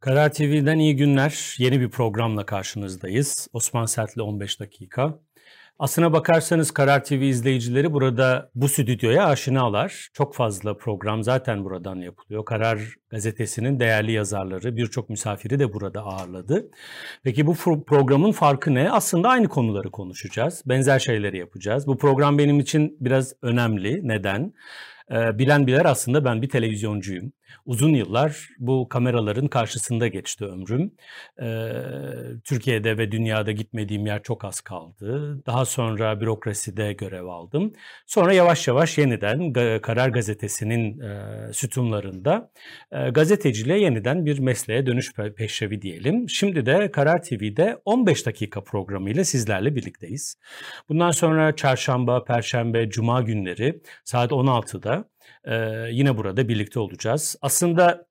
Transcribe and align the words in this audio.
Karar 0.00 0.32
TV'den 0.32 0.78
iyi 0.78 0.96
günler. 0.96 1.54
Yeni 1.58 1.80
bir 1.80 1.90
programla 1.90 2.46
karşınızdayız. 2.46 3.48
Osman 3.52 3.84
Sert'le 3.84 4.18
15 4.18 4.60
dakika. 4.60 5.18
Aslına 5.78 6.12
bakarsanız 6.12 6.70
Karar 6.70 7.04
TV 7.04 7.12
izleyicileri 7.12 7.92
burada 7.92 8.50
bu 8.54 8.68
stüdyoya 8.68 9.26
aşinalar. 9.26 10.08
Çok 10.12 10.34
fazla 10.34 10.76
program 10.76 11.22
zaten 11.22 11.64
buradan 11.64 11.96
yapılıyor. 11.96 12.44
Karar 12.44 12.94
gazetesinin 13.10 13.80
değerli 13.80 14.12
yazarları, 14.12 14.76
birçok 14.76 15.10
misafiri 15.10 15.58
de 15.58 15.72
burada 15.72 16.00
ağırladı. 16.02 16.70
Peki 17.24 17.46
bu 17.46 17.54
programın 17.86 18.32
farkı 18.32 18.74
ne? 18.74 18.90
Aslında 18.90 19.28
aynı 19.28 19.48
konuları 19.48 19.90
konuşacağız. 19.90 20.62
Benzer 20.66 20.98
şeyleri 20.98 21.38
yapacağız. 21.38 21.86
Bu 21.86 21.98
program 21.98 22.38
benim 22.38 22.60
için 22.60 22.96
biraz 23.00 23.32
önemli. 23.42 24.08
Neden? 24.08 24.52
Ee, 25.10 25.38
bilen 25.38 25.66
bilir 25.66 25.84
aslında 25.84 26.24
ben 26.24 26.42
bir 26.42 26.48
televizyoncuyum. 26.48 27.32
Uzun 27.66 27.94
yıllar 27.94 28.48
bu 28.58 28.88
kameraların 28.88 29.48
karşısında 29.48 30.08
geçti 30.08 30.44
ömrüm. 30.44 30.92
Ee, 31.42 31.72
Türkiye'de 32.44 32.98
ve 32.98 33.12
dünyada 33.12 33.52
gitmediğim 33.52 34.06
yer 34.06 34.22
çok 34.22 34.44
az 34.44 34.60
kaldı. 34.60 35.42
Daha 35.46 35.64
sonra 35.64 36.20
bürokraside 36.20 36.92
görev 36.92 37.24
aldım. 37.24 37.72
Sonra 38.06 38.32
yavaş 38.32 38.68
yavaş 38.68 38.98
yeniden 38.98 39.52
Karar 39.80 40.08
Gazetesi'nin 40.08 41.00
e, 41.00 41.52
sütunlarında 41.52 42.50
e, 42.92 43.10
gazeteciliğe 43.10 43.78
yeniden 43.78 44.26
bir 44.26 44.38
mesleğe 44.38 44.86
dönüş 44.86 45.12
peşrevi 45.36 45.82
diyelim. 45.82 46.28
Şimdi 46.28 46.66
de 46.66 46.90
Karar 46.90 47.22
TV'de 47.22 47.80
15 47.84 48.26
dakika 48.26 48.64
programıyla 48.64 49.24
sizlerle 49.24 49.76
birlikteyiz. 49.76 50.36
Bundan 50.88 51.10
sonra 51.10 51.56
çarşamba, 51.56 52.24
perşembe, 52.24 52.90
cuma 52.90 53.22
günleri 53.22 53.80
saat 54.04 54.30
16'da 54.30 54.88
ee, 54.98 55.17
yine 55.90 56.16
burada 56.16 56.48
birlikte 56.48 56.80
olacağız. 56.80 57.36
Aslında 57.42 58.08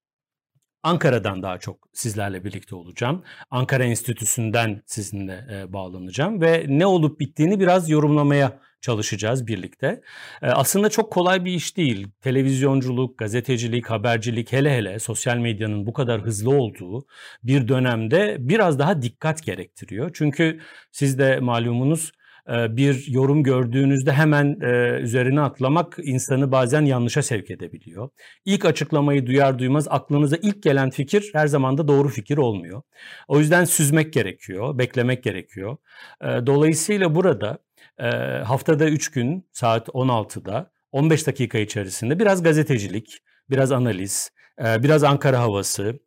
Ankara'dan 0.84 1.44
daha 1.44 1.58
çok 1.58 1.90
sizlerle 1.94 2.44
birlikte 2.44 2.76
olacağım. 2.76 3.24
Ankara 3.52 3.84
Enstitüsü'nden 3.84 4.82
sizinle 4.86 5.66
bağlanacağım 5.74 6.42
ve 6.42 6.66
ne 6.68 6.86
olup 6.86 7.20
bittiğini 7.20 7.60
biraz 7.60 7.90
yorumlamaya 7.90 8.60
çalışacağız 8.82 9.48
birlikte. 9.48 10.02
Aslında 10.42 10.90
çok 10.90 11.12
kolay 11.12 11.46
bir 11.46 11.52
iş 11.52 11.78
değil. 11.78 12.08
Televizyonculuk, 12.22 13.18
gazetecilik, 13.18 13.90
habercilik 13.90 14.52
hele 14.52 14.78
hele 14.78 15.00
sosyal 15.00 15.38
medyanın 15.38 15.86
bu 15.86 15.94
kadar 15.94 16.22
hızlı 16.22 16.50
olduğu 16.50 17.06
bir 17.44 17.68
dönemde 17.68 18.38
biraz 18.40 18.80
daha 18.80 19.02
dikkat 19.02 19.44
gerektiriyor. 19.44 20.12
Çünkü 20.14 20.60
siz 20.92 21.20
de 21.20 21.40
malumunuz 21.40 22.12
bir 22.48 23.08
yorum 23.08 23.44
gördüğünüzde 23.44 24.12
hemen 24.12 24.58
e, 24.62 25.00
üzerine 25.02 25.42
atlamak 25.42 25.98
insanı 26.04 26.52
bazen 26.52 26.82
yanlışa 26.82 27.22
sevk 27.22 27.52
edebiliyor. 27.52 28.10
İlk 28.46 28.66
açıklamayı 28.66 29.26
duyar 29.26 29.60
duymaz 29.60 29.88
aklınıza 29.90 30.38
ilk 30.42 30.64
gelen 30.64 30.90
fikir 30.90 31.30
her 31.34 31.48
zaman 31.48 31.78
da 31.78 31.88
doğru 31.88 32.10
fikir 32.10 32.38
olmuyor. 32.38 32.82
O 33.28 33.40
yüzden 33.40 33.64
süzmek 33.66 34.14
gerekiyor, 34.14 34.78
beklemek 34.78 35.24
gerekiyor. 35.24 35.78
E, 36.22 36.26
dolayısıyla 36.26 37.16
burada 37.16 37.58
haftada 38.44 38.90
3 38.90 39.12
gün 39.12 39.50
saat 39.52 39.88
16'da 39.88 40.72
15 40.92 41.28
dakika 41.28 41.58
içerisinde 41.58 42.20
biraz 42.20 42.44
gazetecilik, 42.44 43.20
biraz 43.50 43.72
analiz, 43.72 44.32
biraz 44.60 45.04
Ankara 45.04 45.40
havası, 45.40 46.00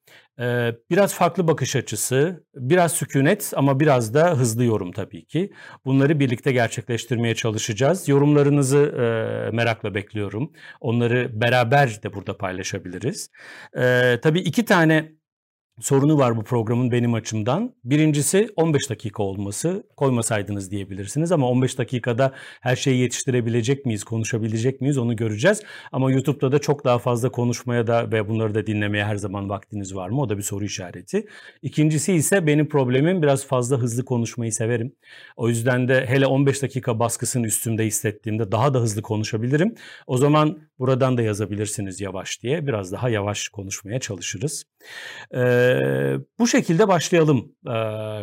Biraz 0.91 1.15
farklı 1.15 1.49
bakış 1.49 1.77
açısı, 1.77 2.45
biraz 2.55 2.93
sükunet 2.93 3.53
ama 3.57 3.81
biraz 3.81 4.15
da 4.15 4.31
hızlı 4.31 4.65
yorum 4.65 4.93
tabii 4.93 5.27
ki. 5.27 5.53
Bunları 5.85 6.21
birlikte 6.21 6.53
gerçekleştirmeye 6.53 7.35
çalışacağız. 7.35 8.09
Yorumlarınızı 8.09 8.93
merakla 9.53 9.95
bekliyorum. 9.95 10.53
Onları 10.81 11.41
beraber 11.41 12.03
de 12.03 12.13
burada 12.15 12.37
paylaşabiliriz. 12.37 13.29
Tabii 14.23 14.41
iki 14.41 14.65
tane 14.65 15.13
sorunu 15.81 16.19
var 16.19 16.37
bu 16.37 16.45
programın 16.45 16.93
benim 16.93 17.15
açımdan. 17.15 17.75
Birincisi 17.85 18.49
15 18.57 18.91
dakika 18.91 19.23
olması. 19.23 19.85
Koymasaydınız 19.97 20.71
diyebilirsiniz 20.71 21.33
ama 21.33 21.49
15 21.49 21.79
dakikada 21.79 22.33
her 22.61 22.77
şeyi 22.77 23.01
yetiştirebilecek 23.01 23.87
miyiz, 23.87 24.05
konuşabilecek 24.05 24.81
miyiz 24.81 24.99
onu 24.99 25.17
göreceğiz. 25.17 25.63
Ama 25.93 26.13
YouTube'da 26.13 26.53
da 26.53 26.59
çok 26.59 26.85
daha 26.85 26.99
fazla 26.99 27.31
konuşmaya 27.31 27.87
da 27.87 28.13
ve 28.13 28.29
bunları 28.29 28.55
da 28.55 28.67
dinlemeye 28.67 29.05
her 29.05 29.17
zaman 29.17 29.49
vaktiniz 29.49 29.95
var 29.95 30.09
mı? 30.09 30.21
O 30.21 30.29
da 30.29 30.39
bir 30.39 30.43
soru 30.43 30.65
işareti. 30.65 31.27
İkincisi 31.63 32.13
ise 32.13 32.47
benim 32.47 32.69
problemim 32.69 33.23
biraz 33.23 33.47
fazla 33.47 33.77
hızlı 33.77 34.05
konuşmayı 34.05 34.53
severim. 34.53 34.95
O 35.37 35.49
yüzden 35.49 35.89
de 35.89 36.07
hele 36.07 36.27
15 36.27 36.63
dakika 36.63 36.99
baskısını 36.99 37.47
üstümde 37.47 37.87
hissettiğimde 37.87 38.53
daha 38.53 38.75
da 38.75 38.79
hızlı 38.79 39.03
konuşabilirim. 39.03 39.75
O 40.07 40.17
zaman 40.17 40.59
buradan 40.81 41.19
da 41.19 41.23
yazabilirsiniz 41.23 42.01
yavaş 42.01 42.43
diye. 42.43 42.67
Biraz 42.67 42.93
daha 42.93 43.09
yavaş 43.09 43.49
konuşmaya 43.49 44.01
çalışırız. 44.01 44.65
Ee, 45.35 46.15
bu 46.39 46.47
şekilde 46.47 46.89
başlayalım 46.89 47.53
e, 47.67 47.75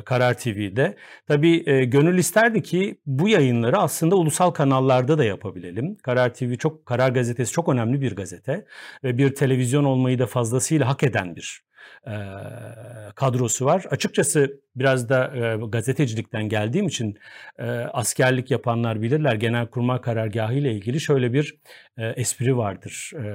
Karar 0.05 0.37
TV'de. 0.37 0.95
Tabii 1.27 1.63
e, 1.69 1.85
gönül 1.85 2.17
isterdi 2.17 2.61
ki 2.61 3.01
bu 3.05 3.29
yayınları 3.29 3.77
aslında 3.77 4.15
ulusal 4.15 4.51
kanallarda 4.51 5.17
da 5.17 5.23
yapabilelim. 5.23 5.95
Karar 5.95 6.33
TV 6.33 6.55
çok, 6.55 6.85
Karar 6.85 7.09
Gazetesi 7.09 7.51
çok 7.51 7.69
önemli 7.69 8.01
bir 8.01 8.15
gazete 8.15 8.65
ve 9.03 9.17
bir 9.17 9.35
televizyon 9.35 9.83
olmayı 9.83 10.19
da 10.19 10.27
fazlasıyla 10.27 10.87
hak 10.87 11.03
eden 11.03 11.35
bir 11.35 11.66
e, 12.07 12.13
kadrosu 13.15 13.65
var. 13.65 13.85
Açıkçası 13.89 14.61
biraz 14.75 15.09
da 15.09 15.31
e, 15.35 15.65
gazetecilikten 15.67 16.49
geldiğim 16.49 16.87
için 16.87 17.17
e, 17.59 17.63
askerlik 17.69 18.51
yapanlar 18.51 19.01
bilirler. 19.01 19.35
Genelkurmay 19.35 20.01
karargahı 20.01 20.53
ile 20.53 20.71
ilgili 20.71 20.99
şöyle 20.99 21.33
bir 21.33 21.55
e, 21.97 22.07
espri 22.07 22.57
vardır. 22.57 23.11
E, 23.15 23.25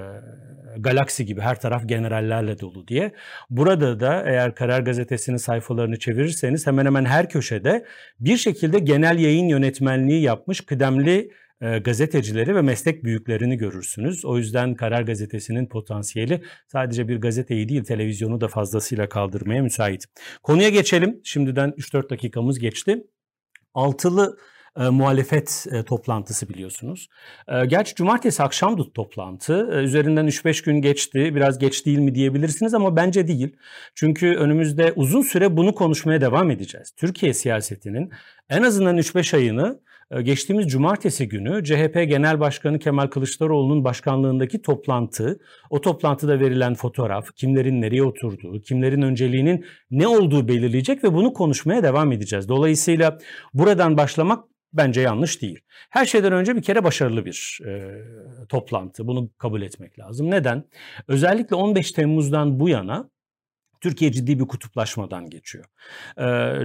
galaksi 0.78 1.26
gibi 1.26 1.40
her 1.40 1.60
taraf 1.60 1.88
generallerle 1.88 2.60
dolu 2.60 2.88
diye. 2.88 3.12
Burada 3.50 4.00
da 4.00 4.22
eğer 4.26 4.54
Karar 4.54 4.80
Gazetesi'nin 4.80 5.36
sayfalarını 5.36 5.98
çevirirseniz 5.98 6.66
hemen 6.66 6.86
hemen 6.86 7.04
her 7.04 7.28
köşede 7.28 7.84
bir 8.20 8.36
şekilde 8.36 8.78
genel 8.78 9.18
yayın 9.18 9.48
yönetmenliği 9.48 10.22
yapmış 10.22 10.60
kıdemli 10.60 11.30
e, 11.62 11.78
gazetecileri 11.78 12.56
ve 12.56 12.62
meslek 12.62 13.04
büyüklerini 13.04 13.56
görürsünüz. 13.56 14.24
O 14.24 14.38
yüzden 14.38 14.74
Karar 14.74 15.02
Gazetesi'nin 15.02 15.66
potansiyeli 15.66 16.42
sadece 16.66 17.08
bir 17.08 17.20
gazeteyi 17.20 17.68
değil 17.68 17.84
televizyonu 17.84 18.40
da 18.40 18.48
fazlasıyla 18.48 19.08
kaldırmaya 19.08 19.62
müsait. 19.62 20.04
Konuya 20.42 20.68
geçelim. 20.68 21.20
Şimdiden 21.24 21.70
3-4 21.70 22.10
dakikamız 22.10 22.58
geçti. 22.58 23.06
Altılı 23.74 24.38
e, 24.76 24.88
muhalefet 24.88 25.66
e, 25.70 25.82
toplantısı 25.82 26.48
biliyorsunuz. 26.48 27.08
E, 27.48 27.66
gerçi 27.66 27.94
cumartesi 27.94 28.42
akşamdı 28.42 28.92
toplantı. 28.94 29.70
E, 29.72 29.76
üzerinden 29.76 30.26
3-5 30.26 30.64
gün 30.64 30.80
geçti. 30.80 31.34
Biraz 31.34 31.58
geç 31.58 31.86
değil 31.86 31.98
mi 31.98 32.14
diyebilirsiniz 32.14 32.74
ama 32.74 32.96
bence 32.96 33.28
değil. 33.28 33.56
Çünkü 33.94 34.34
önümüzde 34.34 34.92
uzun 34.96 35.22
süre 35.22 35.56
bunu 35.56 35.74
konuşmaya 35.74 36.20
devam 36.20 36.50
edeceğiz. 36.50 36.92
Türkiye 36.96 37.34
siyasetinin 37.34 38.10
en 38.50 38.62
azından 38.62 38.98
3-5 38.98 39.36
ayını 39.36 39.80
geçtiğimiz 40.20 40.66
cumartesi 40.66 41.28
günü 41.28 41.64
CHP 41.64 41.94
Genel 41.94 42.40
Başkanı 42.40 42.78
Kemal 42.78 43.06
Kılıçdaroğlu'nun 43.06 43.84
başkanlığındaki 43.84 44.62
toplantı, 44.62 45.38
o 45.70 45.80
toplantıda 45.80 46.40
verilen 46.40 46.74
fotoğraf, 46.74 47.34
kimlerin 47.36 47.80
nereye 47.80 48.02
oturduğu, 48.02 48.60
kimlerin 48.60 49.02
önceliğinin 49.02 49.64
ne 49.90 50.06
olduğu 50.06 50.48
belirleyecek 50.48 51.04
ve 51.04 51.14
bunu 51.14 51.32
konuşmaya 51.32 51.82
devam 51.82 52.12
edeceğiz. 52.12 52.48
Dolayısıyla 52.48 53.18
buradan 53.54 53.96
başlamak 53.96 54.44
bence 54.72 55.00
yanlış 55.00 55.42
değil. 55.42 55.60
Her 55.90 56.06
şeyden 56.06 56.32
önce 56.32 56.56
bir 56.56 56.62
kere 56.62 56.84
başarılı 56.84 57.24
bir 57.24 57.60
e, 57.66 57.98
toplantı. 58.48 59.06
Bunu 59.06 59.30
kabul 59.38 59.62
etmek 59.62 59.98
lazım. 59.98 60.30
Neden? 60.30 60.64
Özellikle 61.08 61.56
15 61.56 61.92
Temmuz'dan 61.92 62.60
bu 62.60 62.68
yana 62.68 63.10
Türkiye 63.82 64.12
ciddi 64.12 64.38
bir 64.38 64.44
kutuplaşmadan 64.44 65.30
geçiyor. 65.30 65.64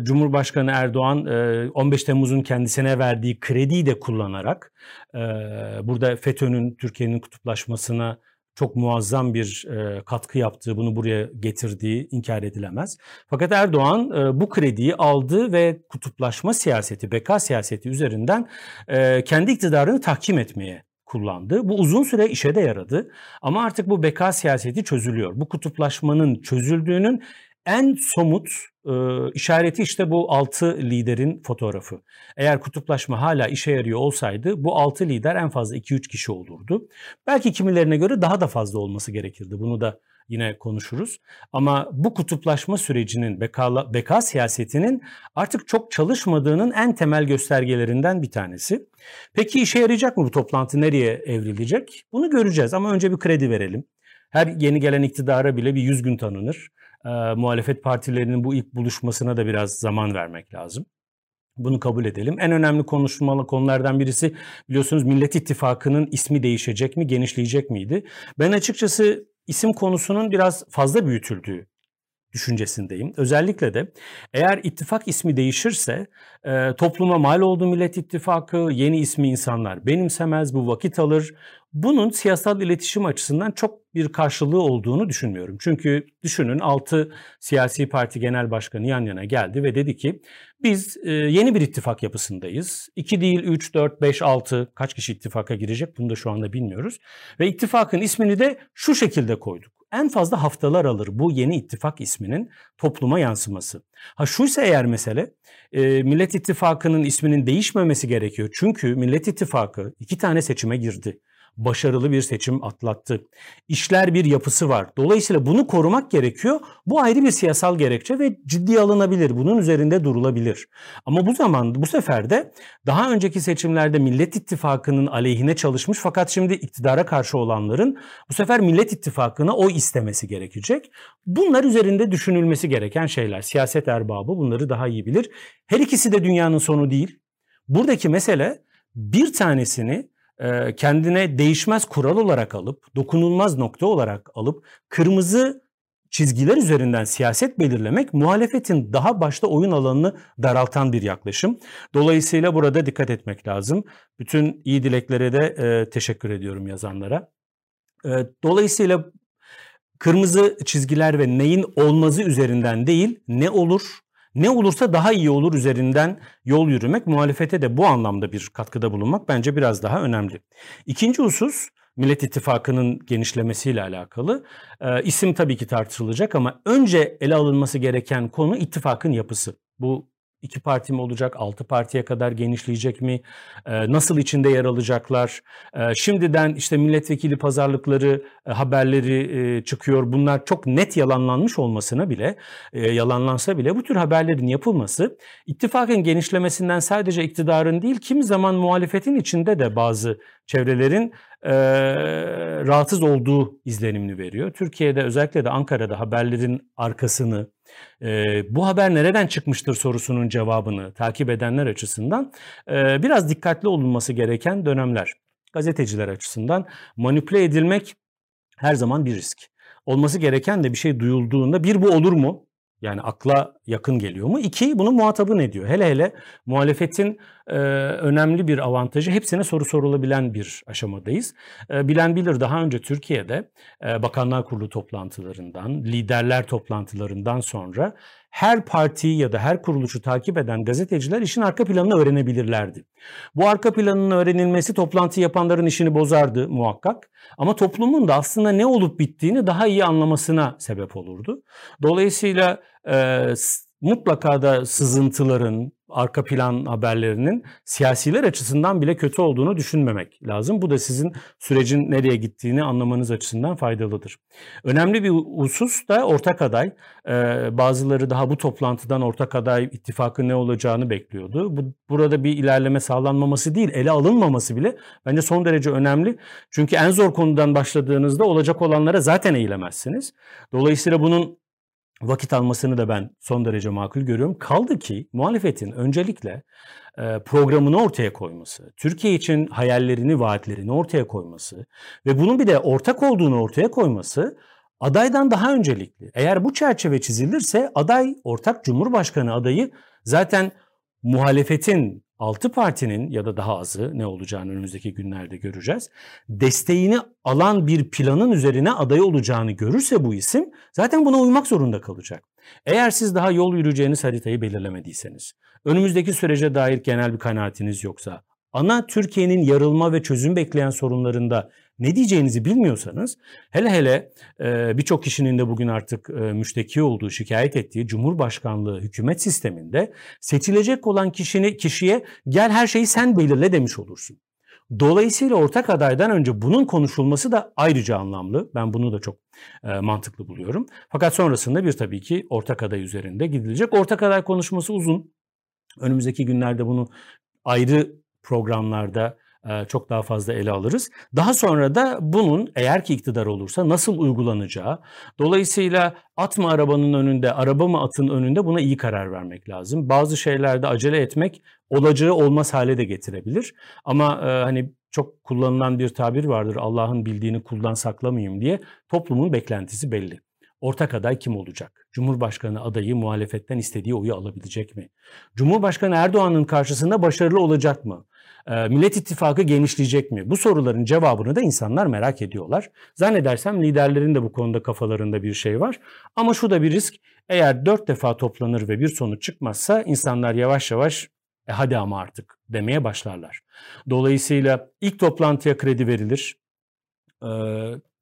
Cumhurbaşkanı 0.03 0.71
Erdoğan 0.71 1.25
15 1.71 2.03
Temmuz'un 2.03 2.41
kendisine 2.41 2.99
verdiği 2.99 3.39
krediyi 3.39 3.85
de 3.85 3.99
kullanarak 3.99 4.73
burada 5.83 6.15
FETÖ'nün 6.15 6.75
Türkiye'nin 6.75 7.19
kutuplaşmasına 7.19 8.17
çok 8.55 8.75
muazzam 8.75 9.33
bir 9.33 9.67
katkı 10.05 10.37
yaptığı, 10.37 10.77
bunu 10.77 10.95
buraya 10.95 11.29
getirdiği 11.39 12.07
inkar 12.11 12.43
edilemez. 12.43 12.97
Fakat 13.27 13.51
Erdoğan 13.51 14.09
bu 14.39 14.49
krediyi 14.49 14.95
aldı 14.95 15.51
ve 15.51 15.81
kutuplaşma 15.89 16.53
siyaseti, 16.53 17.11
beka 17.11 17.39
siyaseti 17.39 17.89
üzerinden 17.89 18.49
kendi 19.25 19.51
iktidarını 19.51 20.01
tahkim 20.01 20.39
etmeye 20.39 20.86
kullandı. 21.07 21.61
Bu 21.63 21.75
uzun 21.75 22.03
süre 22.03 22.29
işe 22.29 22.55
de 22.55 22.61
yaradı. 22.61 23.11
Ama 23.41 23.63
artık 23.63 23.89
bu 23.89 24.03
beka 24.03 24.31
siyaseti 24.33 24.83
çözülüyor. 24.83 25.31
Bu 25.35 25.49
kutuplaşmanın 25.49 26.41
çözüldüğünün 26.41 27.23
en 27.65 27.95
somut 27.99 28.49
e, 28.85 28.91
işareti 29.33 29.81
işte 29.83 30.11
bu 30.11 30.31
altı 30.31 30.77
liderin 30.77 31.41
fotoğrafı. 31.43 32.01
Eğer 32.37 32.61
kutuplaşma 32.61 33.21
hala 33.21 33.47
işe 33.47 33.71
yarıyor 33.71 33.99
olsaydı 33.99 34.63
bu 34.63 34.77
altı 34.77 35.05
lider 35.05 35.35
en 35.35 35.49
fazla 35.49 35.77
2-3 35.77 36.07
kişi 36.07 36.31
olurdu. 36.31 36.87
Belki 37.27 37.51
kimilerine 37.51 37.97
göre 37.97 38.21
daha 38.21 38.41
da 38.41 38.47
fazla 38.47 38.79
olması 38.79 39.11
gerekirdi. 39.11 39.59
Bunu 39.59 39.81
da 39.81 39.99
yine 40.29 40.57
konuşuruz. 40.57 41.17
Ama 41.53 41.89
bu 41.91 42.13
kutuplaşma 42.13 42.77
sürecinin, 42.77 43.41
beka, 43.41 43.93
beka 43.93 44.21
siyasetinin 44.21 45.01
artık 45.35 45.67
çok 45.67 45.91
çalışmadığının 45.91 46.71
en 46.71 46.95
temel 46.95 47.23
göstergelerinden 47.23 48.21
bir 48.21 48.31
tanesi. 48.31 48.87
Peki 49.33 49.61
işe 49.61 49.79
yarayacak 49.79 50.17
mı 50.17 50.25
bu 50.25 50.31
toplantı? 50.31 50.81
Nereye 50.81 51.13
evrilecek? 51.13 52.03
Bunu 52.11 52.29
göreceğiz 52.29 52.73
ama 52.73 52.93
önce 52.93 53.11
bir 53.11 53.17
kredi 53.17 53.49
verelim. 53.49 53.83
Her 54.29 54.47
yeni 54.47 54.79
gelen 54.79 55.01
iktidara 55.01 55.57
bile 55.57 55.75
bir 55.75 55.81
100 55.81 56.01
gün 56.01 56.17
tanınır. 56.17 56.69
e, 57.05 57.09
muhalefet 57.35 57.83
partilerinin 57.83 58.43
bu 58.43 58.55
ilk 58.55 58.73
buluşmasına 58.73 59.37
da 59.37 59.45
biraz 59.45 59.71
zaman 59.79 60.13
vermek 60.13 60.53
lazım. 60.53 60.85
Bunu 61.57 61.79
kabul 61.79 62.05
edelim. 62.05 62.35
En 62.39 62.51
önemli 62.51 62.83
konuşmalı 62.83 63.47
konulardan 63.47 63.99
birisi 63.99 64.35
biliyorsunuz 64.69 65.03
Millet 65.03 65.35
İttifakı'nın 65.35 66.07
ismi 66.11 66.43
değişecek 66.43 66.97
mi, 66.97 67.07
genişleyecek 67.07 67.69
miydi? 67.69 68.03
Ben 68.39 68.51
açıkçası 68.51 69.27
isim 69.47 69.73
konusunun 69.73 70.31
biraz 70.31 70.63
fazla 70.69 71.07
büyütüldüğü 71.07 71.67
düşüncesindeyim. 72.33 73.13
Özellikle 73.17 73.73
de 73.73 73.91
eğer 74.33 74.59
ittifak 74.63 75.07
ismi 75.07 75.37
değişirse 75.37 76.07
e, 76.43 76.75
topluma 76.77 77.17
mal 77.17 77.41
olduğu 77.41 77.67
Millet 77.67 77.97
İttifakı 77.97 78.57
yeni 78.57 78.99
ismi 78.99 79.29
insanlar 79.29 79.85
benimsemez, 79.85 80.53
bu 80.53 80.67
vakit 80.67 80.99
alır. 80.99 81.33
Bunun 81.73 82.09
siyasal 82.09 82.61
iletişim 82.61 83.05
açısından 83.05 83.51
çok 83.51 83.95
bir 83.95 84.11
karşılığı 84.11 84.61
olduğunu 84.61 85.09
düşünmüyorum. 85.09 85.57
Çünkü 85.59 86.05
düşünün 86.23 86.59
6 86.59 87.11
siyasi 87.39 87.89
parti 87.89 88.19
genel 88.19 88.51
başkanı 88.51 88.87
yan 88.87 89.05
yana 89.05 89.25
geldi 89.25 89.63
ve 89.63 89.75
dedi 89.75 89.95
ki 89.95 90.21
biz 90.63 90.97
e, 91.03 91.11
yeni 91.11 91.55
bir 91.55 91.61
ittifak 91.61 92.03
yapısındayız. 92.03 92.89
2 92.95 93.21
değil 93.21 93.39
3, 93.39 93.73
4, 93.73 94.01
5, 94.01 94.21
6 94.21 94.71
kaç 94.75 94.93
kişi 94.93 95.13
ittifaka 95.13 95.55
girecek 95.55 95.97
bunu 95.97 96.09
da 96.09 96.15
şu 96.15 96.31
anda 96.31 96.53
bilmiyoruz. 96.53 96.97
Ve 97.39 97.47
ittifakın 97.47 98.01
ismini 98.01 98.39
de 98.39 98.57
şu 98.73 98.95
şekilde 98.95 99.39
koyduk 99.39 99.76
en 99.93 100.09
fazla 100.09 100.43
haftalar 100.43 100.85
alır 100.85 101.07
bu 101.11 101.31
yeni 101.31 101.57
ittifak 101.57 102.01
isminin 102.01 102.49
topluma 102.77 103.19
yansıması. 103.19 103.83
Ha 104.15 104.25
şuysa 104.25 104.61
eğer 104.61 104.85
mesele 104.85 105.33
e, 105.71 106.03
Millet 106.03 106.35
İttifakı'nın 106.35 107.03
isminin 107.03 107.45
değişmemesi 107.45 108.07
gerekiyor. 108.07 108.49
Çünkü 108.53 108.95
Millet 108.95 109.27
İttifakı 109.27 109.93
iki 109.99 110.17
tane 110.17 110.41
seçime 110.41 110.77
girdi 110.77 111.19
başarılı 111.57 112.11
bir 112.11 112.21
seçim 112.21 112.63
atlattı. 112.63 113.21
İşler 113.67 114.13
bir 114.13 114.25
yapısı 114.25 114.69
var. 114.69 114.87
Dolayısıyla 114.97 115.45
bunu 115.45 115.67
korumak 115.67 116.11
gerekiyor. 116.11 116.59
Bu 116.85 117.01
ayrı 117.01 117.23
bir 117.23 117.31
siyasal 117.31 117.77
gerekçe 117.77 118.19
ve 118.19 118.37
ciddi 118.45 118.79
alınabilir. 118.79 119.37
Bunun 119.37 119.57
üzerinde 119.57 120.03
durulabilir. 120.03 120.67
Ama 121.05 121.25
bu 121.25 121.33
zaman 121.33 121.75
bu 121.75 121.85
sefer 121.85 122.29
de 122.29 122.51
daha 122.85 123.11
önceki 123.11 123.41
seçimlerde 123.41 123.99
Millet 123.99 124.35
İttifakı'nın 124.35 125.07
aleyhine 125.07 125.55
çalışmış 125.55 125.97
fakat 126.01 126.29
şimdi 126.29 126.53
iktidara 126.53 127.05
karşı 127.05 127.37
olanların 127.37 127.97
bu 128.29 128.33
sefer 128.33 128.59
Millet 128.59 128.93
İttifakı'na 128.93 129.55
oy 129.55 129.73
istemesi 129.75 130.27
gerekecek. 130.27 130.91
Bunlar 131.25 131.63
üzerinde 131.63 132.11
düşünülmesi 132.11 132.69
gereken 132.69 133.05
şeyler. 133.05 133.41
Siyaset 133.41 133.87
erbabı 133.87 134.27
bunları 134.27 134.69
daha 134.69 134.87
iyi 134.87 135.05
bilir. 135.05 135.29
Her 135.67 135.79
ikisi 135.79 136.11
de 136.11 136.23
dünyanın 136.23 136.57
sonu 136.57 136.91
değil. 136.91 137.19
Buradaki 137.67 138.09
mesele 138.09 138.61
bir 138.95 139.33
tanesini 139.33 140.09
kendine 140.77 141.37
değişmez 141.37 141.85
kural 141.85 142.17
olarak 142.17 142.55
alıp, 142.55 142.95
dokunulmaz 142.95 143.57
nokta 143.57 143.85
olarak 143.85 144.29
alıp 144.35 144.65
kırmızı 144.89 145.67
çizgiler 146.09 146.57
üzerinden 146.57 147.03
siyaset 147.03 147.59
belirlemek 147.59 148.13
muhalefetin 148.13 148.93
daha 148.93 149.21
başta 149.21 149.47
oyun 149.47 149.71
alanını 149.71 150.17
daraltan 150.43 150.93
bir 150.93 151.01
yaklaşım. 151.01 151.59
Dolayısıyla 151.93 152.53
burada 152.53 152.85
dikkat 152.85 153.09
etmek 153.09 153.47
lazım. 153.47 153.83
Bütün 154.19 154.61
iyi 154.65 154.83
dileklere 154.83 155.33
de 155.33 155.45
e, 155.45 155.89
teşekkür 155.89 156.29
ediyorum 156.29 156.67
yazanlara. 156.67 157.31
E, 158.05 158.09
dolayısıyla 158.43 159.05
kırmızı 159.99 160.57
çizgiler 160.65 161.19
ve 161.19 161.37
neyin 161.37 161.65
olmazı 161.75 162.23
üzerinden 162.23 162.87
değil, 162.87 163.19
ne 163.27 163.49
olur, 163.49 163.81
ne 164.35 164.49
olursa 164.49 164.93
daha 164.93 165.11
iyi 165.11 165.29
olur 165.29 165.53
üzerinden 165.53 166.19
yol 166.45 166.69
yürümek, 166.69 167.07
muhalefete 167.07 167.61
de 167.61 167.77
bu 167.77 167.85
anlamda 167.85 168.31
bir 168.31 168.49
katkıda 168.53 168.91
bulunmak 168.91 169.27
bence 169.27 169.55
biraz 169.55 169.83
daha 169.83 170.01
önemli. 170.01 170.41
İkinci 170.85 171.23
husus 171.23 171.67
Millet 171.97 172.23
İttifakı'nın 172.23 172.99
genişlemesiyle 173.05 173.81
alakalı. 173.81 174.43
E, 174.81 175.03
isim 175.03 175.33
tabii 175.33 175.57
ki 175.57 175.67
tartışılacak 175.67 176.35
ama 176.35 176.61
önce 176.65 177.17
ele 177.21 177.35
alınması 177.35 177.77
gereken 177.77 178.29
konu 178.29 178.57
ittifakın 178.57 179.11
yapısı. 179.11 179.55
Bu 179.79 180.09
iki 180.41 180.59
parti 180.59 180.93
mi 180.93 181.01
olacak, 181.01 181.35
altı 181.37 181.63
partiye 181.63 182.05
kadar 182.05 182.31
genişleyecek 182.31 183.01
mi, 183.01 183.21
ee, 183.65 183.91
nasıl 183.91 184.17
içinde 184.17 184.49
yer 184.49 184.65
alacaklar, 184.65 185.41
ee, 185.73 185.95
şimdiden 185.95 186.53
işte 186.53 186.77
milletvekili 186.77 187.37
pazarlıkları 187.37 188.23
e, 188.47 188.51
haberleri 188.51 189.57
e, 189.57 189.63
çıkıyor. 189.63 190.11
Bunlar 190.11 190.45
çok 190.45 190.67
net 190.67 190.97
yalanlanmış 190.97 191.59
olmasına 191.59 192.09
bile, 192.09 192.35
e, 192.73 192.91
yalanlansa 192.91 193.57
bile 193.57 193.75
bu 193.75 193.83
tür 193.83 193.95
haberlerin 193.95 194.47
yapılması 194.47 195.17
ittifakın 195.45 196.03
genişlemesinden 196.03 196.79
sadece 196.79 197.23
iktidarın 197.23 197.81
değil, 197.81 197.99
kimi 197.99 198.23
zaman 198.23 198.55
muhalefetin 198.55 199.15
içinde 199.15 199.59
de 199.59 199.75
bazı 199.75 200.19
çevrelerin 200.45 201.13
e, 201.43 201.53
rahatsız 202.65 203.03
olduğu 203.03 203.59
izlenimini 203.65 204.17
veriyor. 204.17 204.51
Türkiye'de 204.53 205.03
özellikle 205.03 205.45
de 205.45 205.49
Ankara'da 205.49 205.99
haberlerin 205.99 206.71
arkasını, 206.77 207.51
e, 208.01 208.43
bu 208.55 208.67
haber 208.67 208.93
nereden 208.93 209.27
çıkmıştır 209.27 209.75
sorusunun 209.75 210.29
cevabını 210.29 210.93
takip 210.93 211.29
edenler 211.29 211.67
açısından 211.67 212.33
e, 212.69 213.03
biraz 213.03 213.29
dikkatli 213.29 213.67
olunması 213.67 214.13
gereken 214.13 214.65
dönemler. 214.65 215.13
Gazeteciler 215.53 216.07
açısından 216.07 216.65
manipüle 216.97 217.43
edilmek 217.43 217.95
her 218.57 218.75
zaman 218.75 219.05
bir 219.05 219.15
risk. 219.15 219.37
Olması 219.85 220.19
gereken 220.19 220.63
de 220.63 220.71
bir 220.71 220.77
şey 220.77 220.99
duyulduğunda 220.99 221.63
bir 221.63 221.81
bu 221.81 221.89
olur 221.89 222.13
mu? 222.13 222.46
Yani 222.81 223.01
akla 223.01 223.53
yakın 223.67 223.99
geliyor 223.99 224.27
mu? 224.27 224.39
İki, 224.39 224.79
bunun 224.79 224.95
muhatabı 224.95 225.37
ne 225.37 225.53
diyor? 225.53 225.67
Hele 225.67 225.85
hele 225.85 226.13
muhalefetin 226.45 227.19
e, 227.47 227.57
önemli 227.57 228.47
bir 228.47 228.57
avantajı 228.57 229.11
hepsine 229.11 229.43
soru 229.43 229.65
sorulabilen 229.65 230.33
bir 230.33 230.63
aşamadayız. 230.67 231.33
E, 231.71 231.87
bilen 231.87 232.15
bilir 232.15 232.39
daha 232.39 232.63
önce 232.63 232.81
Türkiye'de 232.81 233.49
e, 233.85 234.03
Bakanlar 234.03 234.45
Kurulu 234.45 234.69
toplantılarından, 234.69 235.83
liderler 235.83 236.47
toplantılarından 236.47 237.39
sonra 237.39 237.95
her 238.37 238.65
partiyi 238.65 239.17
ya 239.17 239.31
da 239.31 239.39
her 239.39 239.61
kuruluşu 239.61 240.01
takip 240.01 240.37
eden 240.37 240.65
gazeteciler 240.65 241.21
işin 241.21 241.41
arka 241.41 241.65
planını 241.65 242.01
öğrenebilirlerdi. 242.01 242.85
Bu 243.35 243.47
arka 243.49 243.73
planının 243.73 244.11
öğrenilmesi 244.11 244.73
toplantı 244.73 245.21
yapanların 245.21 245.65
işini 245.65 245.93
bozardı 245.93 246.49
muhakkak 246.49 247.09
ama 247.37 247.55
toplumun 247.55 248.07
da 248.07 248.15
aslında 248.15 248.51
ne 248.51 248.65
olup 248.65 248.99
bittiğini 248.99 249.47
daha 249.47 249.67
iyi 249.67 249.85
anlamasına 249.85 250.55
sebep 250.59 250.97
olurdu. 250.97 251.43
Dolayısıyla 251.81 252.59
e, 252.89 253.27
mutlaka 253.81 254.41
da 254.41 254.65
sızıntıların, 254.65 255.71
arka 255.89 256.23
plan 256.23 256.65
haberlerinin 256.65 257.43
siyasiler 257.65 258.23
açısından 258.23 258.81
bile 258.81 258.97
kötü 258.97 259.21
olduğunu 259.21 259.57
düşünmemek 259.57 260.27
lazım. 260.27 260.61
Bu 260.61 260.69
da 260.69 260.77
sizin 260.77 261.13
sürecin 261.39 261.91
nereye 261.91 262.15
gittiğini 262.15 262.63
anlamanız 262.63 263.11
açısından 263.11 263.55
faydalıdır. 263.55 264.17
Önemli 264.63 265.03
bir 265.03 265.09
husus 265.09 265.87
da 265.87 266.07
ortak 266.07 266.41
aday. 266.41 266.71
Ee, 267.07 267.11
bazıları 267.57 268.09
daha 268.09 268.29
bu 268.29 268.37
toplantıdan 268.37 269.01
ortak 269.01 269.35
aday 269.35 269.63
ittifakı 269.63 270.27
ne 270.27 270.35
olacağını 270.35 270.89
bekliyordu. 270.89 271.57
Bu, 271.57 271.73
burada 271.89 272.23
bir 272.23 272.37
ilerleme 272.37 272.79
sağlanmaması 272.79 273.55
değil, 273.55 273.69
ele 273.73 273.91
alınmaması 273.91 274.55
bile 274.55 274.77
bence 275.05 275.21
son 275.21 275.45
derece 275.45 275.69
önemli. 275.69 276.17
Çünkü 276.51 276.75
en 276.75 276.91
zor 276.91 277.13
konudan 277.13 277.55
başladığınızda 277.55 278.23
olacak 278.23 278.61
olanlara 278.61 279.01
zaten 279.01 279.33
eğilemezsiniz. 279.33 280.13
Dolayısıyla 280.53 281.01
bunun 281.01 281.37
vakit 282.01 282.33
almasını 282.33 282.77
da 282.77 282.89
ben 282.89 283.09
son 283.19 283.45
derece 283.45 283.69
makul 283.69 284.01
görüyorum. 284.01 284.37
Kaldı 284.37 284.79
ki 284.79 285.09
muhalefetin 285.13 285.71
öncelikle 285.71 286.43
e, 286.97 287.19
programını 287.25 287.81
ortaya 287.81 288.13
koyması, 288.13 288.73
Türkiye 288.77 289.13
için 289.13 289.47
hayallerini, 289.47 290.19
vaatlerini 290.19 290.71
ortaya 290.71 291.07
koyması 291.07 291.65
ve 292.05 292.19
bunun 292.19 292.39
bir 292.39 292.47
de 292.47 292.59
ortak 292.59 293.03
olduğunu 293.03 293.41
ortaya 293.41 293.71
koyması 293.71 294.37
adaydan 294.79 295.31
daha 295.31 295.53
öncelikli. 295.53 296.11
Eğer 296.13 296.43
bu 296.43 296.53
çerçeve 296.53 297.01
çizilirse 297.01 297.71
aday, 297.75 298.15
ortak 298.23 298.63
cumhurbaşkanı 298.65 299.33
adayı 299.33 299.71
zaten 300.03 300.51
muhalefetin 301.03 302.06
6 302.19 302.51
partinin 302.51 303.11
ya 303.11 303.25
da 303.25 303.37
daha 303.37 303.57
azı 303.57 303.97
ne 303.97 304.05
olacağını 304.05 304.51
önümüzdeki 304.51 304.93
günlerde 304.93 305.37
göreceğiz. 305.37 305.89
Desteğini 306.29 306.97
alan 307.23 307.67
bir 307.67 307.91
planın 307.91 308.31
üzerine 308.31 308.71
aday 308.71 309.01
olacağını 309.01 309.51
görürse 309.51 310.03
bu 310.03 310.13
isim 310.13 310.45
zaten 310.73 311.05
buna 311.05 311.17
uymak 311.17 311.47
zorunda 311.47 311.81
kalacak. 311.81 312.23
Eğer 312.65 312.91
siz 312.91 313.15
daha 313.15 313.31
yol 313.31 313.55
yürüyeceğiniz 313.55 314.03
haritayı 314.03 314.41
belirlemediyseniz, 314.41 315.33
önümüzdeki 315.65 316.13
sürece 316.13 316.55
dair 316.55 316.83
genel 316.83 317.13
bir 317.13 317.19
kanaatiniz 317.19 317.83
yoksa, 317.83 318.23
ana 318.53 318.87
Türkiye'nin 318.87 319.41
yarılma 319.41 319.93
ve 319.93 320.03
çözüm 320.03 320.35
bekleyen 320.35 320.69
sorunlarında 320.69 321.49
ne 321.79 321.95
diyeceğinizi 321.95 322.45
bilmiyorsanız 322.45 323.17
hele 323.51 323.69
hele 323.69 324.11
e, 324.39 324.77
birçok 324.77 325.03
kişinin 325.03 325.37
de 325.37 325.47
bugün 325.47 325.67
artık 325.67 326.09
e, 326.09 326.13
müşteki 326.13 326.81
olduğu, 326.81 327.09
şikayet 327.09 327.55
ettiği 327.55 327.87
Cumhurbaşkanlığı 327.87 328.81
hükümet 328.81 329.21
sisteminde 329.21 329.93
seçilecek 330.21 330.87
olan 330.87 331.11
kişini 331.11 331.57
kişiye 331.57 332.05
gel 332.27 332.51
her 332.51 332.67
şeyi 332.67 332.87
sen 332.87 333.17
belirle 333.17 333.51
demiş 333.51 333.79
olursun. 333.79 334.17
Dolayısıyla 334.79 335.35
ortak 335.35 335.69
adaydan 335.69 336.11
önce 336.11 336.41
bunun 336.41 336.65
konuşulması 336.65 337.31
da 337.31 337.53
ayrıca 337.55 337.97
anlamlı. 337.97 338.51
Ben 338.55 338.73
bunu 338.73 338.93
da 338.93 338.99
çok 338.99 339.17
e, 339.63 339.79
mantıklı 339.79 340.27
buluyorum. 340.27 340.65
Fakat 340.89 341.13
sonrasında 341.13 341.63
bir 341.63 341.71
tabii 341.71 342.01
ki 342.01 342.27
ortak 342.29 342.63
aday 342.63 342.83
üzerinde 342.83 343.27
gidilecek. 343.27 343.73
Ortak 343.73 344.03
aday 344.03 344.23
konuşması 344.23 344.73
uzun. 344.73 345.13
Önümüzdeki 345.79 346.25
günlerde 346.25 346.65
bunu 346.65 346.87
ayrı 347.45 347.95
programlarda 348.23 349.17
çok 349.67 349.89
daha 349.89 350.01
fazla 350.01 350.33
ele 350.33 350.51
alırız. 350.51 350.89
Daha 351.15 351.33
sonra 351.33 351.75
da 351.75 351.97
bunun 352.01 352.51
eğer 352.55 352.83
ki 352.83 352.93
iktidar 352.93 353.25
olursa 353.25 353.69
nasıl 353.69 353.97
uygulanacağı, 353.97 354.79
dolayısıyla 355.19 355.95
at 356.17 356.37
mı 356.37 356.49
arabanın 356.49 356.93
önünde, 356.93 357.33
araba 357.33 357.67
mı 357.67 357.81
atın 357.81 358.07
önünde 358.07 358.45
buna 358.45 358.59
iyi 358.61 358.77
karar 358.77 359.11
vermek 359.11 359.49
lazım. 359.49 359.89
Bazı 359.89 360.17
şeylerde 360.17 360.67
acele 360.67 360.97
etmek 360.97 361.41
olacağı 361.69 362.13
olmaz 362.13 362.53
hale 362.53 362.77
de 362.77 362.83
getirebilir. 362.83 363.53
Ama 363.85 364.19
e, 364.21 364.43
hani 364.43 364.73
çok 364.91 365.23
kullanılan 365.23 365.79
bir 365.79 365.89
tabir 365.89 366.25
vardır 366.25 366.55
Allah'ın 366.55 367.05
bildiğini 367.05 367.43
kuldan 367.43 367.73
saklamayayım 367.73 368.41
diye 368.41 368.59
toplumun 368.89 369.33
beklentisi 369.33 369.91
belli. 369.91 370.19
Ortak 370.61 370.93
aday 370.93 371.19
kim 371.19 371.37
olacak? 371.37 371.86
Cumhurbaşkanı 371.97 372.61
adayı 372.61 372.95
muhalefetten 372.95 373.57
istediği 373.57 373.95
oyu 373.95 374.15
alabilecek 374.15 374.75
mi? 374.75 374.89
Cumhurbaşkanı 375.35 375.95
Erdoğan'ın 375.95 376.43
karşısında 376.43 377.01
başarılı 377.01 377.39
olacak 377.39 377.85
mı? 377.85 378.05
Ee, 378.47 378.67
Millet 378.67 378.97
İttifakı 378.97 379.41
genişleyecek 379.41 380.11
mi? 380.11 380.29
Bu 380.29 380.37
soruların 380.37 380.85
cevabını 380.85 381.35
da 381.35 381.41
insanlar 381.41 381.85
merak 381.85 382.21
ediyorlar. 382.21 382.69
Zannedersem 382.95 383.63
liderlerin 383.63 384.15
de 384.15 384.23
bu 384.23 384.31
konuda 384.31 384.63
kafalarında 384.63 385.23
bir 385.23 385.33
şey 385.33 385.59
var. 385.59 385.79
Ama 386.15 386.33
şu 386.33 386.49
da 386.49 386.61
bir 386.61 386.71
risk. 386.71 386.95
Eğer 387.29 387.65
dört 387.65 387.87
defa 387.87 388.17
toplanır 388.17 388.67
ve 388.67 388.79
bir 388.79 388.87
sonuç 388.87 389.23
çıkmazsa 389.23 389.81
insanlar 389.81 390.33
yavaş 390.33 390.71
yavaş 390.71 391.09
e 391.47 391.51
hadi 391.51 391.77
ama 391.77 391.99
artık 391.99 392.39
demeye 392.49 392.83
başlarlar. 392.83 393.39
Dolayısıyla 393.89 394.69
ilk 394.81 394.99
toplantıya 394.99 395.57
kredi 395.57 395.87
verilir. 395.87 396.37
Ee, 397.23 397.27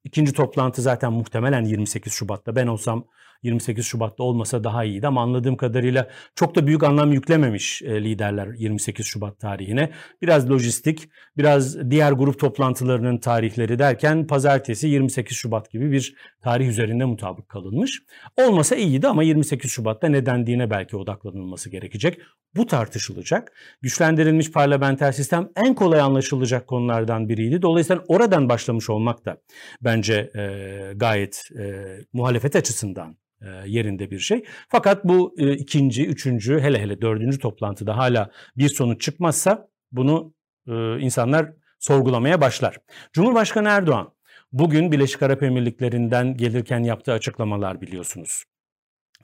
ikinci 0.04 0.32
toplantı 0.32 0.82
zaten 0.82 1.12
muhtemelen 1.12 1.64
28 1.64 2.12
Şubat'ta. 2.12 2.56
Ben 2.56 2.66
olsam 2.66 3.04
28 3.42 3.86
Şubat'ta 3.86 4.22
olmasa 4.22 4.64
daha 4.64 4.84
iyiydi 4.84 5.06
ama 5.06 5.22
anladığım 5.22 5.56
kadarıyla 5.56 6.08
çok 6.34 6.54
da 6.54 6.66
büyük 6.66 6.82
anlam 6.82 7.12
yüklememiş 7.12 7.82
e, 7.82 8.04
liderler 8.04 8.48
28 8.58 9.06
Şubat 9.06 9.40
tarihine. 9.40 9.90
Biraz 10.22 10.50
lojistik, 10.50 11.08
biraz 11.36 11.90
diğer 11.90 12.12
grup 12.12 12.38
toplantılarının 12.40 13.18
tarihleri 13.18 13.78
derken 13.78 14.26
pazartesi 14.26 14.88
28 14.88 15.36
Şubat 15.36 15.70
gibi 15.70 15.92
bir 15.92 16.14
tarih 16.42 16.68
üzerinde 16.68 17.04
mutabık 17.04 17.48
kalınmış. 17.48 18.02
Olmasa 18.36 18.76
iyiydi 18.76 19.08
ama 19.08 19.22
28 19.22 19.70
Şubat'ta 19.70 20.08
ne 20.08 20.26
dendiğine 20.26 20.70
belki 20.70 20.96
odaklanılması 20.96 21.70
gerekecek. 21.70 22.18
Bu 22.56 22.66
tartışılacak. 22.66 23.52
Güçlendirilmiş 23.82 24.52
parlamenter 24.52 25.12
sistem 25.12 25.48
en 25.56 25.74
kolay 25.74 26.00
anlaşılacak 26.00 26.66
konulardan 26.66 27.28
biriydi. 27.28 27.62
Dolayısıyla 27.62 28.02
oradan 28.08 28.48
başlamış 28.48 28.90
olmak 28.90 29.24
da 29.24 29.36
bence 29.80 30.30
e, 30.36 30.92
gayet 30.96 31.50
e, 31.58 31.84
muhalefet 32.12 32.56
açısından 32.56 33.16
yerinde 33.66 34.10
bir 34.10 34.18
şey. 34.18 34.44
Fakat 34.68 35.04
bu 35.04 35.34
e, 35.38 35.52
ikinci, 35.52 36.06
üçüncü, 36.06 36.60
hele 36.60 36.80
hele 36.80 37.00
dördüncü 37.00 37.38
toplantıda 37.38 37.96
hala 37.96 38.30
bir 38.56 38.68
sonuç 38.68 39.00
çıkmazsa 39.00 39.68
bunu 39.92 40.34
e, 40.68 40.98
insanlar 40.98 41.52
sorgulamaya 41.78 42.40
başlar. 42.40 42.78
Cumhurbaşkanı 43.12 43.68
Erdoğan 43.68 44.12
bugün 44.52 44.92
Birleşik 44.92 45.22
Arap 45.22 45.42
Emirlikleri'nden 45.42 46.36
gelirken 46.36 46.82
yaptığı 46.82 47.12
açıklamalar 47.12 47.80
biliyorsunuz 47.80 48.44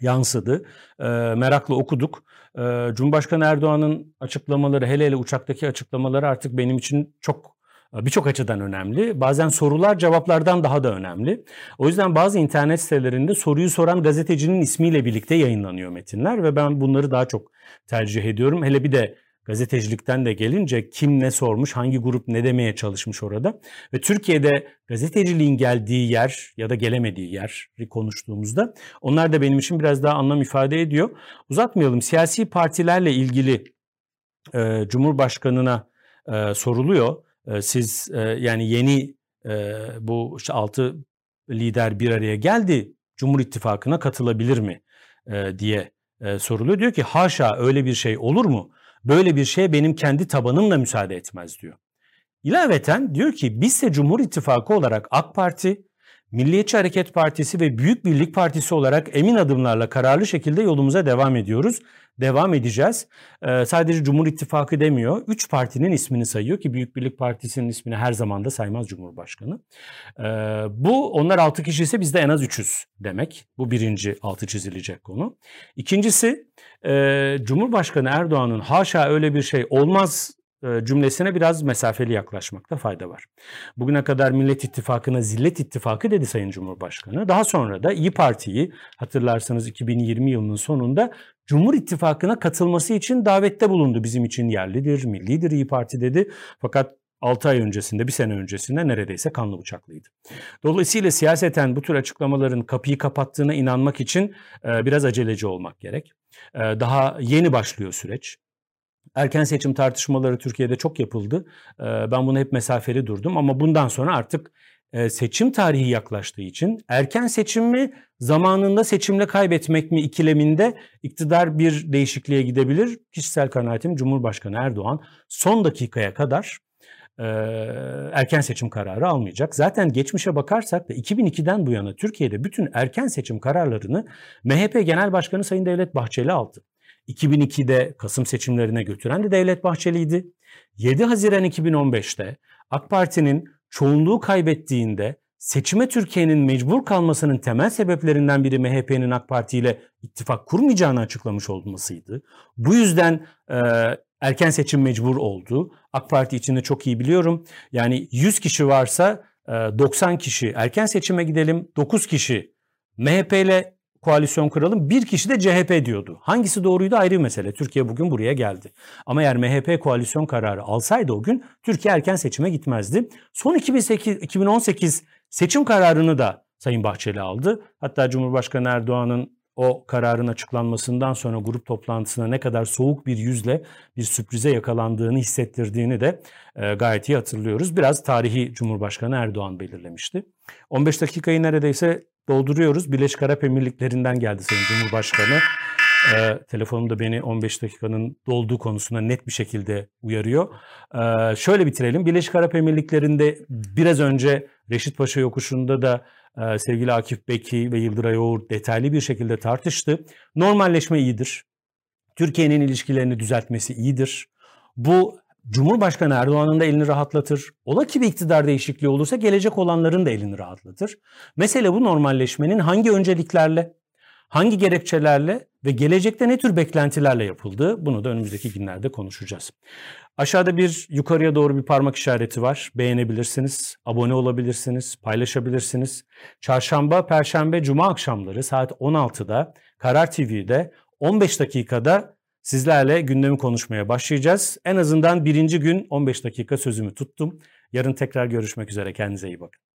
yansıdı. 0.01 0.63
E, 0.99 1.05
merakla 1.37 1.75
okuduk. 1.75 2.25
E, 2.59 2.89
Cumhurbaşkanı 2.95 3.45
Erdoğan'ın 3.45 4.15
açıklamaları 4.21 4.87
hele 4.87 5.07
hele 5.07 5.17
uçaktaki 5.17 5.69
açıklamaları 5.69 6.29
artık 6.29 6.53
benim 6.53 6.77
için 6.77 7.17
çok 7.21 7.52
birçok 7.95 8.27
açıdan 8.27 8.61
önemli. 8.61 9.21
Bazen 9.21 9.49
sorular 9.49 9.99
cevaplardan 9.99 10.65
daha 10.65 10.85
da 10.85 10.95
önemli. 10.95 11.45
O 11.79 11.89
yüzden 11.89 12.15
bazı 12.15 12.39
internet 12.39 12.81
sitelerinde 12.81 13.35
soruyu 13.35 13.71
soran 13.71 14.03
gazetecinin 14.03 14.61
ismiyle 14.61 15.05
birlikte 15.05 15.35
yayınlanıyor 15.35 15.91
metinler 15.91 16.43
ve 16.43 16.57
ben 16.57 16.81
bunları 16.81 17.11
daha 17.11 17.29
çok 17.29 17.53
tercih 17.87 18.25
ediyorum. 18.25 18.65
Hele 18.65 18.85
bir 18.85 18.93
de 18.93 19.19
gazetecilikten 19.45 20.27
de 20.27 20.33
gelince 20.33 20.91
kim 20.91 21.21
ne 21.21 21.31
sormuş, 21.31 21.73
hangi 21.73 21.99
grup 21.99 22.29
ne 22.29 22.45
demeye 22.45 22.75
çalışmış 22.75 23.23
orada. 23.23 23.61
Ve 23.95 24.01
Türkiye'de 24.01 24.69
gazeteciliğin 24.87 25.57
geldiği 25.57 26.13
yer 26.13 26.53
ya 26.57 26.71
da 26.71 26.75
gelemediği 26.75 27.35
yer 27.35 27.69
konuştuğumuzda 27.91 28.75
onlar 29.01 29.33
da 29.33 29.41
benim 29.43 29.59
için 29.59 29.81
biraz 29.81 30.03
daha 30.03 30.15
anlam 30.15 30.43
ifade 30.43 30.81
ediyor. 30.81 31.11
Uzatmayalım 31.49 32.03
siyasi 32.03 32.47
partilerle 32.47 33.13
ilgili 33.13 33.65
e, 34.55 34.89
Cumhurbaşkanı'na 34.89 35.89
e, 36.33 36.55
soruluyor. 36.55 37.17
Siz 37.61 38.09
yani 38.39 38.71
yeni 38.71 39.15
bu 40.01 40.37
işte 40.39 40.53
altı 40.53 40.97
lider 41.51 42.01
bir 42.01 42.11
araya 42.11 42.37
geldi 42.37 42.93
Cumhur 43.17 43.41
İttifakı'na 43.41 43.99
katılabilir 43.99 44.59
mi 44.59 44.83
diye 45.59 45.93
soruluyor. 46.39 46.79
Diyor 46.79 46.93
ki 46.93 47.03
haşa 47.03 47.57
öyle 47.57 47.85
bir 47.85 47.95
şey 47.95 48.19
olur 48.19 48.45
mu? 48.45 48.71
Böyle 49.05 49.37
bir 49.37 49.45
şeye 49.45 49.73
benim 49.73 49.95
kendi 49.95 50.29
tabanım 50.29 50.71
da 50.71 50.79
müsaade 50.79 51.17
etmez 51.17 51.59
diyor. 51.63 51.75
İlaveten 52.43 53.15
diyor 53.15 53.33
ki 53.33 53.61
biz 53.61 53.83
de 53.83 53.93
Cumhur 53.93 54.21
İttifakı 54.21 54.75
olarak 54.75 55.09
AK 55.11 55.35
Parti, 55.35 55.83
Milliyetçi 56.33 56.77
Hareket 56.77 57.15
Partisi 57.15 57.61
ve 57.61 57.79
Büyük 57.79 58.05
Birlik 58.05 58.35
Partisi 58.35 58.75
olarak 58.75 59.09
emin 59.13 59.35
adımlarla 59.35 59.89
kararlı 59.89 60.27
şekilde 60.27 60.63
yolumuza 60.63 61.07
devam 61.07 61.37
ediyoruz. 61.37 61.79
Devam 62.21 62.55
edeceğiz. 62.55 63.07
Ee, 63.43 63.67
sadece 63.67 64.05
Cumhur 64.05 64.27
İttifakı 64.27 64.81
demiyor. 64.81 65.23
Üç 65.27 65.51
partinin 65.51 65.93
ismini 65.93 66.27
sayıyor 66.27 66.61
ki 66.61 66.75
Büyük 66.75 66.97
Birlik 66.97 67.19
Partisi'nin 67.19 67.69
ismini 67.69 67.97
her 67.97 68.13
zaman 68.13 68.45
da 68.45 68.51
saymaz 68.51 68.87
Cumhurbaşkanı. 68.87 69.61
Ee, 70.19 70.23
bu 70.71 71.13
onlar 71.13 71.39
altı 71.39 71.63
kişi 71.63 71.83
ise 71.83 72.01
bizde 72.01 72.21
en 72.21 72.29
az 72.29 72.43
300 72.43 72.85
demek. 73.01 73.47
Bu 73.59 73.71
birinci 73.71 74.17
altı 74.23 74.47
çizilecek 74.47 75.05
konu. 75.05 75.37
İkincisi 75.77 76.47
e, 76.87 77.37
Cumhurbaşkanı 77.43 78.09
Erdoğan'ın 78.09 78.61
haşa 78.61 79.09
öyle 79.09 79.35
bir 79.35 79.43
şey 79.43 79.67
olmaz 79.71 80.31
cümlesine 80.85 81.35
biraz 81.35 81.63
mesafeli 81.63 82.13
yaklaşmakta 82.13 82.77
fayda 82.77 83.09
var. 83.09 83.25
Bugüne 83.77 84.05
kadar 84.05 84.31
Millet 84.31 84.65
İttifakı'na 84.65 85.21
zillet 85.21 85.61
ittifakı 85.61 86.11
dedi 86.11 86.27
Sayın 86.27 86.51
Cumhurbaşkanı. 86.51 87.29
Daha 87.29 87.45
sonra 87.45 87.83
da 87.83 87.93
İyi 87.93 88.11
Parti'yi 88.11 88.73
hatırlarsanız 88.97 89.69
2020 89.69 90.31
yılının 90.31 90.57
sonunda 90.57 91.13
Cumhur 91.47 91.75
İttifakı'na 91.75 92.39
katılması 92.39 92.95
için 92.95 93.25
davette 93.25 93.71
bulundu. 93.71 94.05
Bizim 94.05 94.25
için 94.25 94.49
yerlidir, 94.49 95.05
millidir 95.05 95.51
İyi 95.51 95.67
Parti 95.67 96.01
dedi. 96.01 96.31
Fakat 96.61 96.97
6 97.21 97.49
ay 97.49 97.61
öncesinde, 97.61 98.07
bir 98.07 98.13
sene 98.13 98.35
öncesinde 98.35 98.89
neredeyse 98.89 99.33
kanlı 99.33 99.61
bıçaklıydı. 99.61 100.09
Dolayısıyla 100.65 101.11
siyaseten 101.11 101.77
bu 101.77 101.83
tür 101.83 101.95
açıklamaların 101.95 102.63
kapıyı 102.63 102.99
kapattığına 102.99 103.55
inanmak 103.55 104.01
için 104.01 104.35
e, 104.65 104.87
biraz 104.87 105.05
aceleci 105.05 105.47
olmak 105.47 105.81
gerek. 105.81 106.13
E, 106.55 106.59
daha 106.59 107.17
yeni 107.21 107.53
başlıyor 107.53 107.93
süreç. 107.93 108.37
Erken 109.15 109.45
seçim 109.45 109.75
tartışmaları 109.75 110.39
Türkiye'de 110.39 110.77
çok 110.77 111.01
yapıldı. 111.01 111.45
E, 111.81 111.85
ben 111.85 112.27
bunu 112.27 112.39
hep 112.39 112.53
mesafeli 112.53 113.07
durdum 113.07 113.37
ama 113.37 113.61
bundan 113.61 113.89
sonra 113.89 114.17
artık 114.17 114.53
seçim 115.09 115.53
tarihi 115.53 115.91
yaklaştığı 115.91 116.43
için 116.43 116.79
erken 116.89 117.27
seçim 117.27 117.65
mi 117.65 117.93
zamanında 118.19 118.85
seçimle 118.85 119.27
kaybetmek 119.27 119.93
mi 119.93 120.01
ikileminde 120.01 120.75
iktidar 121.03 121.59
bir 121.59 121.93
değişikliğe 121.93 122.43
gidebilir. 122.43 122.99
Kişisel 123.13 123.49
kanaatim 123.49 123.97
Cumhurbaşkanı 123.97 124.57
Erdoğan 124.57 125.01
son 125.29 125.65
dakikaya 125.65 126.15
kadar 126.15 126.59
erken 128.13 128.41
seçim 128.41 128.71
kararı 128.71 129.09
almayacak. 129.09 129.55
Zaten 129.55 129.93
geçmişe 129.93 130.37
bakarsak 130.37 130.89
da 130.89 130.95
2002'den 130.95 131.67
bu 131.67 131.73
yana 131.73 131.95
Türkiye'de 131.97 132.45
bütün 132.45 132.69
erken 132.75 133.07
seçim 133.07 133.41
kararlarını 133.41 134.07
MHP 134.45 134.87
Genel 134.87 135.13
Başkanı 135.13 135.45
Sayın 135.45 135.67
Devlet 135.67 135.95
Bahçeli 135.95 136.33
aldı. 136.33 136.65
2002'de 137.09 137.95
Kasım 137.99 138.27
seçimlerine 138.27 138.83
götüren 138.83 139.23
de 139.23 139.31
Devlet 139.31 139.65
Bahçeli'ydi. 139.65 140.27
7 140.77 141.05
Haziran 141.05 141.45
2015'te 141.45 142.37
AK 142.71 142.91
Parti'nin 142.91 143.45
çoğunluğu 143.71 144.21
kaybettiğinde 144.21 145.17
seçime 145.39 145.89
Türkiye'nin 145.89 146.39
mecbur 146.39 146.85
kalmasının 146.85 147.39
temel 147.39 147.71
sebeplerinden 147.71 148.45
biri 148.45 148.59
MHP'nin 148.59 149.11
AK 149.11 149.29
Parti 149.29 149.59
ile 149.59 149.79
ittifak 150.03 150.47
kurmayacağını 150.47 151.01
açıklamış 151.01 151.51
olmasıydı. 151.51 152.23
Bu 152.57 152.75
yüzden 152.75 153.27
e, 153.51 153.59
erken 154.21 154.51
seçim 154.51 154.83
mecbur 154.83 155.17
oldu. 155.17 155.73
AK 155.93 156.11
Parti 156.11 156.37
içinde 156.37 156.63
çok 156.63 156.87
iyi 156.87 157.01
biliyorum. 157.01 157.45
Yani 157.73 158.09
100 158.13 158.41
kişi 158.41 158.69
varsa 158.69 159.25
90 159.49 160.19
kişi 160.19 160.53
erken 160.57 160.87
seçime 160.87 161.25
gidelim, 161.25 161.69
9 161.77 162.07
kişi 162.07 162.55
MHP 162.97 163.33
ile 163.33 163.77
koalisyon 164.03 164.49
kuralım. 164.49 164.91
Bir 164.91 165.07
kişi 165.07 165.29
de 165.29 165.39
CHP 165.39 165.87
diyordu. 165.87 166.19
Hangisi 166.21 166.65
doğruydu 166.65 166.97
ayrı 166.97 167.11
bir 167.11 167.17
mesele. 167.17 167.53
Türkiye 167.53 167.89
bugün 167.89 168.11
buraya 168.11 168.33
geldi. 168.33 168.73
Ama 169.07 169.23
eğer 169.23 169.37
MHP 169.37 169.81
koalisyon 169.81 170.27
kararı 170.27 170.63
alsaydı 170.63 171.13
o 171.13 171.23
gün 171.23 171.45
Türkiye 171.63 171.95
erken 171.95 172.17
seçime 172.17 172.51
gitmezdi. 172.51 173.09
Son 173.33 173.55
2008, 173.55 174.17
2018 174.17 175.03
seçim 175.31 175.65
kararını 175.65 176.19
da 176.19 176.45
Sayın 176.59 176.85
Bahçeli 176.85 177.21
aldı. 177.21 177.63
Hatta 177.81 178.11
Cumhurbaşkanı 178.11 178.69
Erdoğan'ın 178.69 179.31
o 179.57 179.87
kararın 179.87 180.27
açıklanmasından 180.27 181.13
sonra 181.13 181.39
grup 181.39 181.67
toplantısına 181.67 182.27
ne 182.27 182.41
kadar 182.41 182.65
soğuk 182.65 183.07
bir 183.07 183.17
yüzle 183.17 183.63
bir 183.97 184.03
sürprize 184.03 184.51
yakalandığını 184.51 185.19
hissettirdiğini 185.19 186.01
de 186.01 186.23
e, 186.57 186.75
gayet 186.75 187.09
iyi 187.09 187.17
hatırlıyoruz. 187.17 187.77
Biraz 187.77 188.03
tarihi 188.03 188.53
Cumhurbaşkanı 188.55 189.17
Erdoğan 189.17 189.61
belirlemişti. 189.61 190.25
15 190.71 191.01
dakikayı 191.01 191.43
neredeyse 191.43 192.05
dolduruyoruz. 192.29 192.93
Birleşik 192.93 193.23
Arap 193.23 193.45
Emirlikleri'nden 193.45 194.19
geldi 194.19 194.43
Sayın 194.43 194.65
Cumhurbaşkanı. 194.65 195.39
E, 196.17 196.39
telefonum 196.49 196.99
beni 196.99 197.23
15 197.23 197.63
dakikanın 197.63 198.17
dolduğu 198.27 198.59
konusunda 198.59 199.01
net 199.01 199.27
bir 199.27 199.33
şekilde 199.33 199.89
uyarıyor. 200.03 200.55
E, 200.95 201.37
şöyle 201.37 201.67
bitirelim. 201.67 202.07
Birleşik 202.07 202.35
Arap 202.35 202.55
Emirlikleri'nde 202.55 203.39
biraz 203.49 204.01
önce 204.01 204.47
Reşit 204.71 204.97
Paşa 204.97 205.21
yokuşunda 205.21 205.83
da 205.83 206.05
sevgili 206.59 206.93
Akif 206.93 207.29
Beki 207.29 207.73
ve 207.73 207.79
Yıldıray 207.79 208.19
Oğur 208.19 208.49
detaylı 208.49 208.93
bir 208.93 209.01
şekilde 209.01 209.37
tartıştı. 209.37 210.05
Normalleşme 210.35 211.01
iyidir. 211.01 211.45
Türkiye'nin 212.17 212.61
ilişkilerini 212.61 213.21
düzeltmesi 213.21 213.75
iyidir. 213.75 214.27
Bu 214.77 215.19
Cumhurbaşkanı 215.51 216.15
Erdoğan'ın 216.15 216.61
da 216.61 216.65
elini 216.65 216.87
rahatlatır. 216.87 217.51
Ola 217.65 217.85
ki 217.87 218.01
bir 218.01 218.07
iktidar 218.07 218.47
değişikliği 218.47 218.89
olursa 218.89 219.17
gelecek 219.17 219.59
olanların 219.59 220.07
da 220.07 220.11
elini 220.11 220.39
rahatlatır. 220.39 220.99
Mesele 221.37 221.73
bu 221.73 221.85
normalleşmenin 221.85 222.59
hangi 222.59 222.91
önceliklerle, 222.91 223.75
hangi 224.33 224.59
gerekçelerle 224.59 225.49
ve 225.65 225.71
gelecekte 225.71 226.29
ne 226.29 226.39
tür 226.39 226.57
beklentilerle 226.57 227.25
yapıldığı 227.25 227.87
bunu 227.87 228.05
da 228.05 228.09
önümüzdeki 228.09 228.53
günlerde 228.53 228.93
konuşacağız. 228.93 229.51
Aşağıda 230.17 230.57
bir 230.57 230.87
yukarıya 230.91 231.35
doğru 231.35 231.57
bir 231.57 231.63
parmak 231.63 231.97
işareti 231.97 232.43
var. 232.43 232.73
Beğenebilirsiniz, 232.75 233.77
abone 233.85 234.15
olabilirsiniz, 234.15 234.97
paylaşabilirsiniz. 234.97 236.05
Çarşamba, 236.41 237.07
Perşembe, 237.07 237.63
Cuma 237.63 237.89
akşamları 237.89 238.43
saat 238.43 238.71
16'da 238.71 239.55
Karar 239.79 240.11
TV'de 240.11 240.73
15 241.01 241.41
dakikada 241.41 242.17
sizlerle 242.43 243.01
gündemi 243.01 243.39
konuşmaya 243.39 243.89
başlayacağız. 243.89 244.59
En 244.65 244.77
azından 244.77 245.25
birinci 245.25 245.61
gün 245.61 245.87
15 245.91 246.25
dakika 246.25 246.57
sözümü 246.57 246.95
tuttum. 246.95 247.39
Yarın 247.73 247.93
tekrar 247.93 248.27
görüşmek 248.27 248.71
üzere. 248.71 248.93
Kendinize 248.93 249.29
iyi 249.29 249.41
bakın. 249.41 249.72